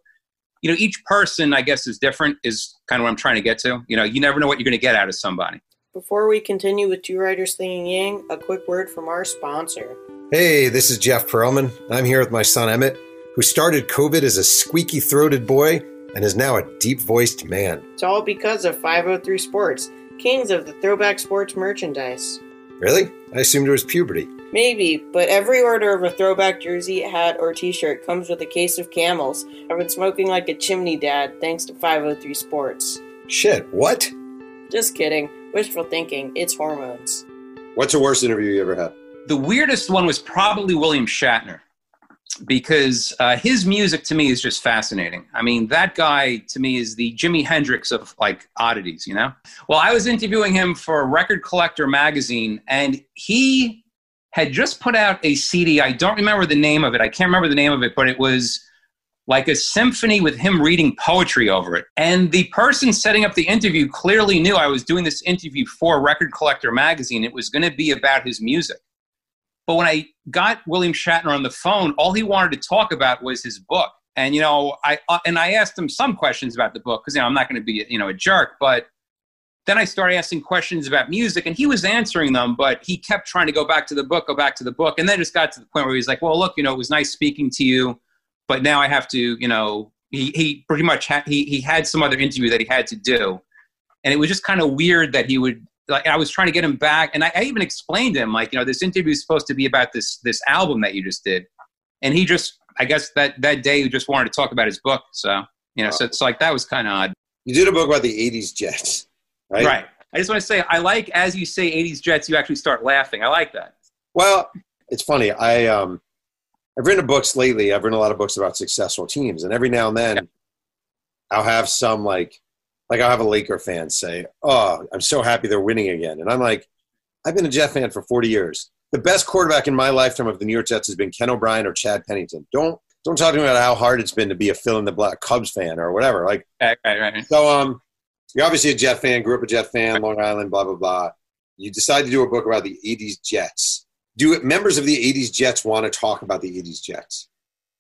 [0.62, 3.41] you know, each person, I guess, is different, is kind of what I'm trying to
[3.41, 3.81] get to.
[3.88, 5.62] You know, you never know what you're going to get out of somebody.
[5.93, 9.95] Before we continue with Two Writers Slinging Yang, a quick word from our sponsor.
[10.31, 11.71] Hey, this is Jeff Pearlman.
[11.89, 12.97] I'm here with my son Emmett,
[13.35, 15.81] who started COVID as a squeaky throated boy
[16.15, 17.81] and is now a deep voiced man.
[17.93, 22.39] It's all because of 503 Sports, kings of the throwback sports merchandise.
[22.79, 23.09] Really?
[23.33, 24.27] I assumed it was puberty.
[24.51, 28.47] Maybe, but every order of a throwback jersey, hat, or t shirt comes with a
[28.47, 29.45] case of camels.
[29.69, 32.99] I've been smoking like a chimney dad thanks to 503 Sports.
[33.27, 34.09] Shit, what?
[34.71, 35.29] Just kidding.
[35.53, 36.31] Wishful thinking.
[36.35, 37.25] It's hormones.
[37.75, 38.93] What's the worst interview you ever had?
[39.27, 41.59] The weirdest one was probably William Shatner
[42.45, 45.27] because uh, his music to me is just fascinating.
[45.33, 49.31] I mean, that guy to me is the Jimi Hendrix of like oddities, you know?
[49.67, 53.83] Well, I was interviewing him for Record Collector magazine, and he
[54.32, 55.82] had just put out a CD.
[55.82, 57.02] I don't remember the name of it.
[57.02, 58.63] I can't remember the name of it, but it was
[59.28, 61.86] like a symphony with him reading poetry over it.
[61.98, 66.02] And the person setting up the interview clearly knew I was doing this interview for
[66.02, 67.24] Record Collector magazine.
[67.24, 68.78] It was going to be about his music.
[69.68, 73.22] But when I got William Shatner on the phone, all he wanted to talk about
[73.22, 73.92] was his book.
[74.15, 77.15] And you know, I uh, and I asked him some questions about the book because
[77.15, 78.88] you know I'm not going to be you know a jerk, but
[79.65, 83.28] then I started asking questions about music, and he was answering them, but he kept
[83.28, 85.34] trying to go back to the book, go back to the book, and then just
[85.34, 87.12] got to the point where he was like, "Well, look, you know, it was nice
[87.12, 88.00] speaking to you,
[88.48, 91.86] but now I have to, you know." He he pretty much ha- he he had
[91.86, 93.39] some other interview that he had to do,
[94.04, 96.54] and it was just kind of weird that he would like I was trying to
[96.54, 99.12] get him back, and I, I even explained to him like, you know, this interview
[99.12, 101.45] is supposed to be about this this album that you just did,
[102.02, 104.80] and he just, I guess that that day he just wanted to talk about his
[104.80, 105.04] book.
[105.13, 105.43] So
[105.76, 105.95] you know, wow.
[105.95, 107.13] so it's like that was kind of odd.
[107.45, 109.08] You did a book about the '80s Jets,
[109.49, 109.65] right?
[109.65, 109.85] Right.
[110.13, 112.83] I just want to say I like as you say '80s Jets, you actually start
[112.83, 113.23] laughing.
[113.23, 113.75] I like that.
[114.13, 114.49] Well,
[114.89, 115.31] it's funny.
[115.31, 116.01] I um,
[116.77, 117.73] I've written books lately.
[117.73, 120.23] I've written a lot of books about successful teams, and every now and then, yeah.
[121.31, 122.39] I'll have some like
[122.89, 126.29] like I'll have a Laker fan say, "Oh, I'm so happy they're winning again," and
[126.29, 126.67] I'm like,
[127.25, 128.71] "I've been a Jet fan for 40 years.
[128.91, 131.67] The best quarterback in my lifetime of the New York Jets has been Ken O'Brien
[131.67, 132.47] or Chad Pennington.
[132.51, 134.85] Don't don't talk to me about how hard it's been to be a fill in
[134.85, 136.25] the black Cubs fan or whatever.
[136.25, 137.25] Like, right, right, right.
[137.27, 137.81] So, um,
[138.36, 141.12] you're obviously a Jet fan, grew up a Jet fan, Long Island, blah blah blah.
[141.58, 143.86] You decide to do a book about the '80s Jets.
[144.18, 147.30] Do members of the '80s Jets want to talk about the '80s Jets?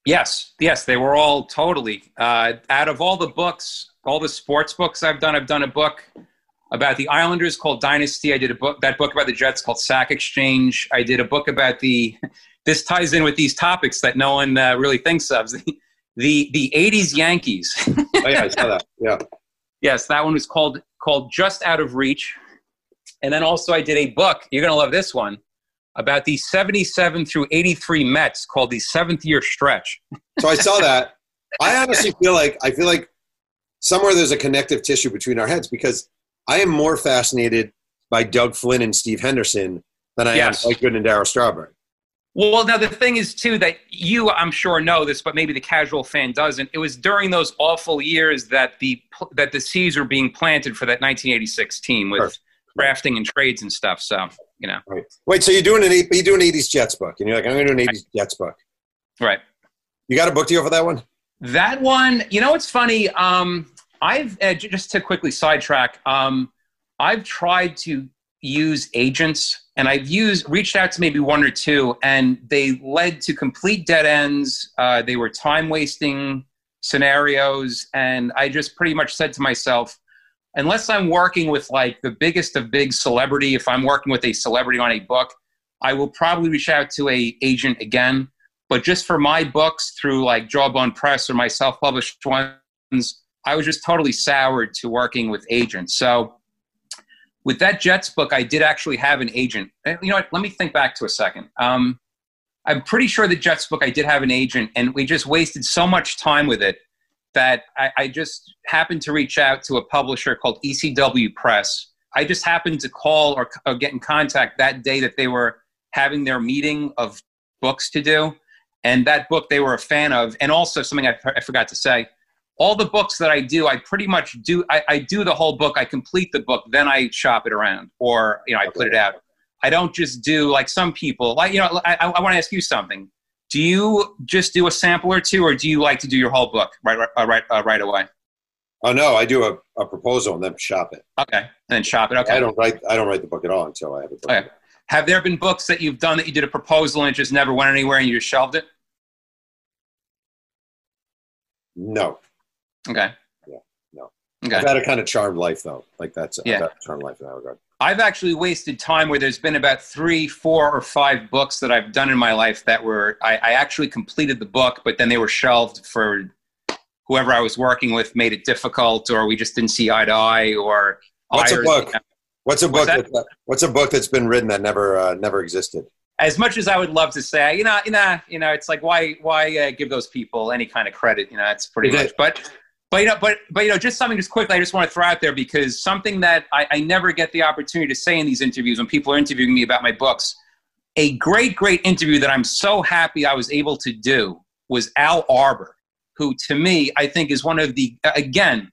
[0.05, 2.03] Yes, yes, they were all totally.
[2.17, 5.35] Uh, out of all the books all the sports books I've done.
[5.35, 6.03] I've done a book
[6.71, 8.33] about the Islanders called Dynasty.
[8.33, 10.87] I did a book that book about the Jets called Sack Exchange.
[10.91, 12.17] I did a book about the.
[12.65, 15.49] This ties in with these topics that no one uh, really thinks of.
[16.17, 17.73] The, the the '80s Yankees.
[17.87, 18.85] oh yeah, I saw that.
[18.99, 19.17] Yeah.
[19.81, 22.35] Yes, that one was called called Just Out of Reach,
[23.23, 24.47] and then also I did a book.
[24.51, 25.37] You're gonna love this one
[25.95, 30.01] about the 77 through 83 Mets called the seventh year stretch.
[30.39, 31.15] So I saw that.
[31.61, 33.09] I honestly feel like I feel like
[33.79, 36.09] somewhere there's a connective tissue between our heads because
[36.47, 37.71] I am more fascinated
[38.09, 39.83] by Doug Flynn and Steve Henderson
[40.17, 40.65] than I yes.
[40.65, 41.69] am Mike Good and Darryl Strawberry.
[42.35, 45.59] Well, now the thing is too that you, I'm sure, know this, but maybe the
[45.59, 46.69] casual fan doesn't.
[46.73, 49.01] It was during those awful years that the
[49.33, 52.39] that the seeds were being planted for that 1986 team with Perfect.
[52.77, 53.99] drafting and trades and stuff.
[53.99, 54.79] So you know.
[54.87, 55.03] Right.
[55.25, 57.67] Wait, so you're doing an you doing 80s Jets book, and you're like, I'm going
[57.67, 58.55] to do an 80s Jets book.
[59.19, 59.39] Right.
[60.07, 61.03] You got a book deal for that one?
[61.41, 63.09] That one, you know, it's funny.
[63.09, 65.99] Um, I've uh, just to quickly sidetrack.
[66.05, 66.51] Um,
[66.99, 68.07] I've tried to
[68.41, 73.21] use agents, and I've used reached out to maybe one or two, and they led
[73.21, 74.71] to complete dead ends.
[74.77, 76.45] Uh, they were time wasting
[76.81, 79.97] scenarios, and I just pretty much said to myself,
[80.55, 84.33] unless I'm working with like the biggest of big celebrity, if I'm working with a
[84.33, 85.33] celebrity on a book,
[85.81, 88.29] I will probably reach out to a agent again
[88.69, 93.55] but just for my books through like Jawbone Press or my self published ones, I
[93.55, 95.97] was just totally soured to working with agents.
[95.97, 96.35] So
[97.45, 99.71] with that Jets book, I did actually have an agent.
[99.85, 100.27] You know what?
[100.31, 101.49] Let me think back to a second.
[101.59, 101.99] Um,
[102.65, 105.65] I'm pretty sure the Jets book, I did have an agent, and we just wasted
[105.65, 106.77] so much time with it
[107.33, 111.87] that I, I just happened to reach out to a publisher called ECW Press.
[112.15, 115.61] I just happened to call or, or get in contact that day that they were
[115.93, 117.21] having their meeting of
[117.61, 118.35] books to do
[118.83, 121.75] and that book they were a fan of and also something I, I, forgot to
[121.75, 122.07] say
[122.59, 125.55] all the books that i do i pretty much do I, I, do the whole
[125.57, 128.87] book i complete the book then i shop it around or you know i put
[128.87, 129.15] it out.
[129.61, 132.51] I don't just do like some people like you know i, I want to ask
[132.51, 133.09] you something.
[133.49, 136.29] Do you just do a sample or two or do you like to do your
[136.29, 138.05] whole book right right right, uh, right away?
[138.83, 141.03] Oh no i do a, a proposal and then shop it.
[141.19, 142.33] Okay and then shop it okay.
[142.33, 144.47] I don't write i don't write the book at all until i have it okay.
[144.89, 147.31] Have there been books that you've done that you did a proposal and it just
[147.31, 148.65] never went anywhere and you just shelved it?
[151.75, 152.19] No.
[152.87, 153.11] Okay.
[153.47, 153.57] Yeah,
[153.93, 154.11] no.
[154.45, 154.55] Okay.
[154.55, 155.83] I've had a kind of charmed life though.
[155.99, 156.63] Like that's yeah.
[156.63, 157.57] I've charmed life in that regard.
[157.81, 161.93] I've actually wasted time where there's been about three, four, or five books that I've
[161.93, 165.17] done in my life that were I, I actually completed the book, but then they
[165.17, 166.29] were shelved for
[167.07, 170.11] whoever I was working with made it difficult, or we just didn't see eye to
[170.11, 171.91] eye, or what's a book?
[172.43, 172.87] What's a book?
[172.87, 175.85] That, that, what's a book that's been written that never uh, never existed?
[176.19, 178.67] As much as I would love to say, you know, you know, you know, it's
[178.67, 181.31] like why why uh, give those people any kind of credit?
[181.31, 182.11] You know, it's pretty much.
[182.17, 182.51] But
[182.91, 184.55] But you know, but but you know, just something just quickly.
[184.55, 187.43] I just want to throw out there because something that I, I never get the
[187.43, 190.35] opportunity to say in these interviews when people are interviewing me about my books.
[190.95, 195.23] A great, great interview that I'm so happy I was able to do was Al
[195.29, 195.75] Arbour,
[196.17, 198.71] who to me I think is one of the again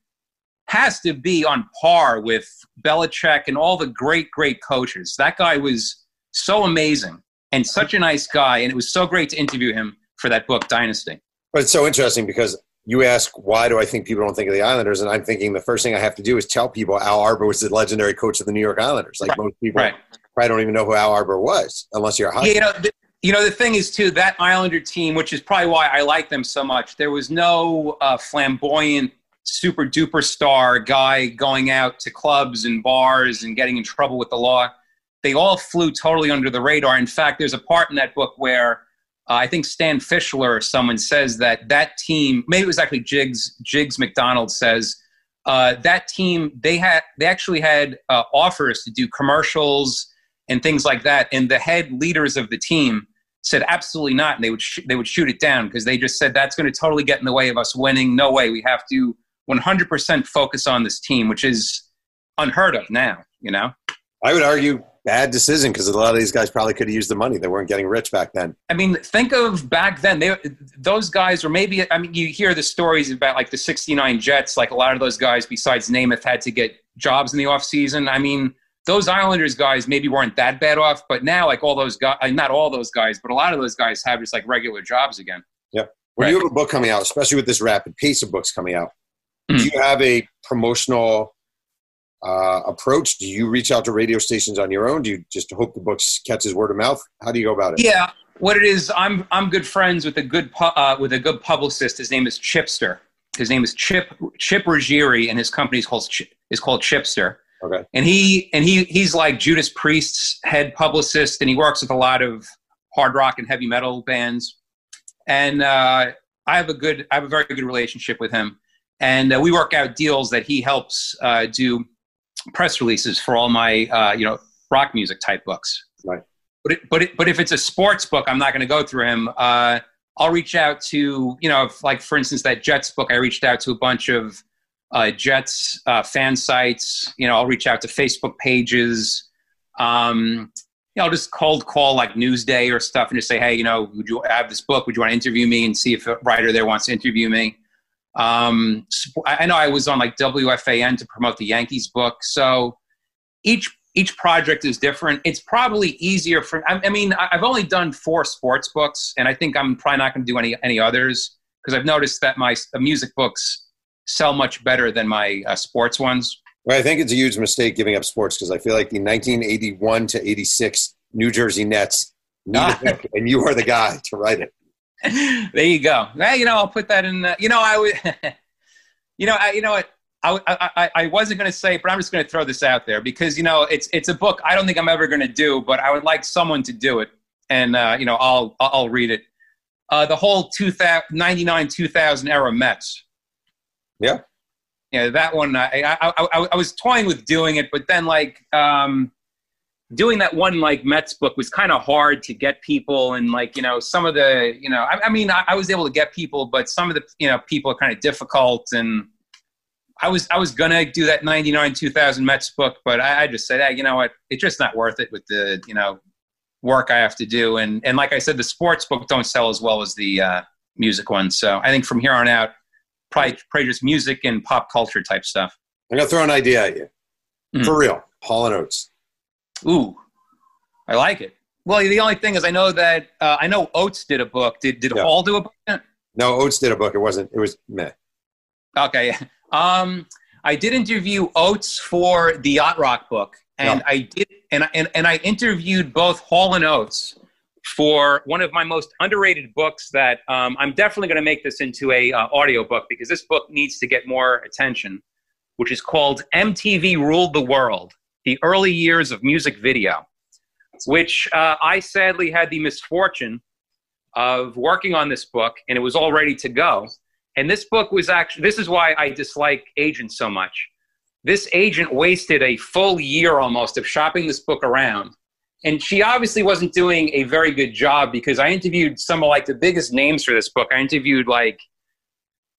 [0.69, 2.49] has to be on par with
[2.83, 5.15] Belichick and all the great, great coaches.
[5.19, 9.29] That guy was so amazing and such a nice guy, and it was so great
[9.31, 11.21] to interview him for that book, Dynasty.
[11.53, 14.55] But it's so interesting because you ask why do I think people don't think of
[14.55, 16.99] the Islanders, and I'm thinking the first thing I have to do is tell people
[17.01, 19.19] Al Arbour was the legendary coach of the New York Islanders.
[19.21, 19.39] Like right.
[19.39, 19.95] most people right.
[20.35, 22.49] probably don't even know who Al Arbour was unless you're a hockey.
[22.49, 22.91] Yeah, you know, the,
[23.23, 26.29] you know the thing is too that Islander team, which is probably why I like
[26.29, 26.97] them so much.
[26.97, 33.43] There was no uh, flamboyant, super duper star guy going out to clubs and bars
[33.43, 34.69] and getting in trouble with the law.
[35.25, 36.99] They all flew totally under the radar.
[36.99, 38.83] In fact, there's a part in that book where
[39.29, 43.57] uh, I think Stan Fischler someone says that that team, maybe it was actually Jigs,
[43.63, 44.97] Jigs McDonald says
[45.47, 50.07] uh, that team they had they actually had uh, offers to do commercials
[50.49, 53.07] and things like that, and the head leaders of the team
[53.43, 56.19] said absolutely not, and they would sh- they would shoot it down because they just
[56.19, 58.17] said that's going to totally get in the way of us winning.
[58.17, 59.17] No way, we have to
[59.51, 61.83] 100% focus on this team, which is
[62.39, 63.19] unheard of now.
[63.41, 63.71] You know,
[64.25, 67.09] I would argue bad decision because a lot of these guys probably could have used
[67.09, 67.39] the money.
[67.39, 68.55] They weren't getting rich back then.
[68.69, 70.19] I mean, think of back then.
[70.19, 70.37] They,
[70.77, 74.57] those guys, or maybe I mean, you hear the stories about like the '69 Jets.
[74.57, 77.63] Like a lot of those guys, besides Namath, had to get jobs in the off
[77.63, 78.09] season.
[78.09, 78.53] I mean,
[78.85, 82.51] those Islanders guys maybe weren't that bad off, but now like all those guys, not
[82.51, 85.43] all those guys, but a lot of those guys have just like regular jobs again.
[85.73, 85.93] Yep.
[86.17, 86.31] When right.
[86.33, 88.89] you have a book coming out, especially with this rapid pace of books coming out,
[89.51, 89.59] mm-hmm.
[89.59, 91.36] do you have a promotional
[92.25, 93.19] uh, approach?
[93.19, 95.03] Do you reach out to radio stations on your own?
[95.03, 97.03] Do you just hope the book catches word of mouth?
[97.23, 97.85] How do you go about it?
[97.85, 101.19] Yeah, what it is, I'm I'm good friends with a good pu- uh, with a
[101.19, 101.99] good publicist.
[101.99, 102.99] His name is Chipster.
[103.37, 106.09] His name is Chip Chip Ruggieri, and his company is called
[106.51, 107.37] is called Chipster.
[107.63, 107.85] Okay.
[107.95, 111.97] And he and he he's like Judas Priest's head publicist, and he works with a
[111.97, 112.47] lot of
[112.95, 114.59] hard rock and heavy metal bands.
[115.27, 116.13] And uh,
[116.47, 118.59] I have a good, I have a very good relationship with him,
[119.01, 121.85] and uh, we work out deals that he helps uh, do
[122.53, 124.39] press releases for all my uh, you know
[124.71, 125.85] rock music type books.
[126.05, 126.23] Right.
[126.65, 128.83] But it, but it, but if it's a sports book, I'm not going to go
[128.83, 129.29] through him.
[129.37, 129.81] Uh,
[130.19, 133.13] I'll reach out to you know if, like for instance that Jets book.
[133.13, 134.43] I reached out to a bunch of
[134.93, 137.13] uh, Jets uh, fan sites.
[137.19, 139.29] You know I'll reach out to Facebook pages.
[139.79, 140.53] Um,
[140.97, 143.65] you know, I'll just cold call like Newsday or stuff and just say, hey, you
[143.65, 144.87] know, would you have this book?
[144.87, 147.29] Would you want to interview me and see if a writer there wants to interview
[147.29, 147.59] me?
[148.17, 148.87] Um,
[149.27, 152.17] I know I was on like WFAN to promote the Yankees book.
[152.23, 152.79] So
[153.45, 155.21] each each project is different.
[155.25, 156.63] It's probably easier for.
[156.69, 160.15] I, I mean, I've only done four sports books, and I think I'm probably not
[160.15, 163.67] going to do any any others because I've noticed that my music books
[164.07, 166.41] sell much better than my uh, sports ones.
[166.65, 169.01] Well, I think it's a huge mistake giving up sports because I feel like the
[169.01, 172.13] 1981 to 86 New Jersey Nets
[172.45, 174.53] need a book, and you are the guy to write it.
[175.53, 176.09] there you go.
[176.17, 177.23] Well, you know, I'll put that in.
[177.23, 177.95] The, you know, I would.
[179.19, 179.91] you know, I, you know what.
[180.23, 182.85] I, I, I wasn't going to say, but I'm just going to throw this out
[182.85, 185.29] there because you know it's it's a book I don't think I'm ever going to
[185.29, 187.11] do, but I would like someone to do it,
[187.49, 189.23] and uh, you know I'll I'll read it.
[189.89, 193.05] Uh, the whole 2000, 99 2000 era Mets.
[194.01, 194.21] Yeah.
[194.91, 195.55] Yeah, that one.
[195.55, 199.13] I, I I I was toying with doing it, but then like um,
[199.95, 203.57] doing that one like Mets book was kind of hard to get people, and like
[203.57, 205.93] you know some of the you know I, I mean I, I, was able to
[205.93, 209.07] get people, but some of the you know people are kind of difficult, and
[210.03, 213.47] I was I was gonna do that '99 2000 Mets book, but I, I just
[213.47, 216.01] said, hey, you know what, it's just not worth it with the you know
[216.63, 219.49] work I have to do, and and like I said, the sports book don't sell
[219.49, 220.43] as well as the uh,
[220.77, 222.51] music ones, so I think from here on out,
[223.13, 225.57] probably, probably just music and pop culture type stuff.
[225.93, 226.89] I'm gonna throw an idea at you,
[227.55, 227.63] mm-hmm.
[227.63, 228.91] for real, Hall and Oates.
[229.65, 229.97] Ooh,
[230.89, 231.37] I like it.
[231.65, 234.61] Well, the only thing is, I know that uh, I know Oates did a book.
[234.61, 234.93] Did did.
[234.93, 235.83] Hall do a book?
[236.15, 236.95] No, Oates did a book.
[236.95, 237.31] It wasn't.
[237.33, 237.91] It was meh.
[238.77, 239.15] Okay.
[239.53, 240.07] Um,
[240.45, 245.07] I did interview Oates for the Yacht Rock book, and I did, and, and and
[245.07, 247.19] I interviewed both Hall and Oates
[247.65, 249.91] for one of my most underrated books.
[249.91, 253.23] That um, I'm definitely going to make this into a uh, audio book because this
[253.23, 255.03] book needs to get more attention,
[255.57, 257.93] which is called MTV Ruled the World
[258.27, 260.07] the early years of music video,
[260.85, 263.41] which uh, I sadly had the misfortune
[264.15, 266.89] of working on this book, and it was all ready to go.
[267.37, 270.69] And this book was actually, this is why I dislike agents so much.
[271.23, 275.13] This agent wasted a full year almost of shopping this book around.
[275.65, 279.45] And she obviously wasn't doing a very good job because I interviewed some of like
[279.47, 280.69] the biggest names for this book.
[280.73, 281.61] I interviewed like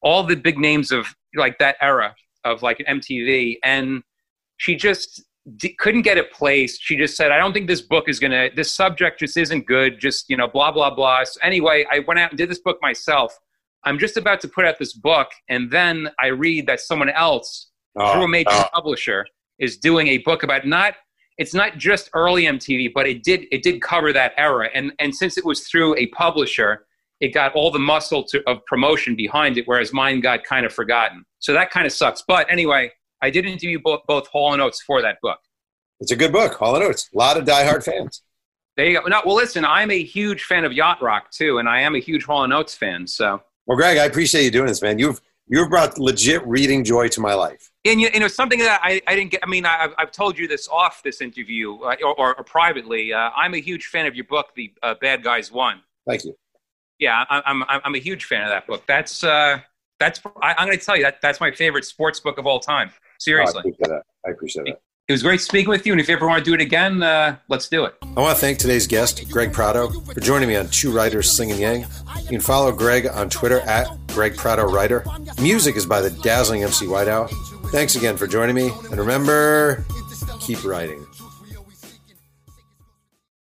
[0.01, 4.03] all the big names of like that era of like MTV, and
[4.57, 5.23] she just
[5.55, 6.81] d- couldn't get it placed.
[6.81, 8.49] She just said, "I don't think this book is gonna.
[8.55, 9.99] This subject just isn't good.
[9.99, 12.77] Just you know, blah blah blah." So anyway, I went out and did this book
[12.81, 13.37] myself.
[13.83, 17.67] I'm just about to put out this book, and then I read that someone else
[17.97, 18.65] Oh, through a major oh.
[18.73, 19.25] publisher
[19.59, 20.95] is doing a book about not
[21.37, 24.69] it's not just early MTV, but it did it did cover that era.
[24.73, 26.85] And and since it was through a publisher,
[27.19, 30.73] it got all the muscle to, of promotion behind it, whereas mine got kind of
[30.73, 31.25] forgotten.
[31.39, 32.23] So that kind of sucks.
[32.27, 32.91] But anyway,
[33.21, 35.39] I did interview both, both Hall and Oates for that book.
[35.99, 37.09] It's a good book, Hall and Oates.
[37.13, 38.21] A lot of diehard fans.
[38.75, 39.07] There you go.
[39.07, 41.99] No, well, listen, I'm a huge fan of yacht rock too, and I am a
[41.99, 43.07] huge Hall and Oates fan.
[43.07, 44.99] So, Well, Greg, I appreciate you doing this, man.
[44.99, 47.71] You've you've brought legit reading joy to my life.
[47.85, 49.39] and you, you know something that I, I didn't get.
[49.43, 52.43] I mean, I, I've- I've told you this off this interview uh, or, or, or
[52.43, 53.13] privately.
[53.13, 55.81] Uh, I'm a huge fan of your book, The uh, Bad Guys Won.
[56.05, 56.37] Thank you.
[56.99, 58.83] Yeah, I, I'm I'm I'm a huge fan of that book.
[58.87, 59.59] That's uh,
[59.99, 62.59] that's I, I'm going to tell you that that's my favorite sports book of all
[62.59, 62.91] time.
[63.17, 64.03] Oh, I Seriously, appreciate that.
[64.25, 64.81] I appreciate that.
[65.07, 65.93] it was great speaking with you.
[65.93, 67.95] And if you ever want to do it again, uh, let's do it.
[68.15, 71.59] I want to thank today's guest, Greg Prato, for joining me on Two Writers Slinging
[71.59, 71.85] Yang.
[72.23, 75.03] You can follow Greg on Twitter at Greg Prato Writer.
[75.41, 77.29] Music is by the dazzling MC Whiteout.
[77.71, 79.83] Thanks again for joining me, and remember,
[80.39, 81.05] keep writing.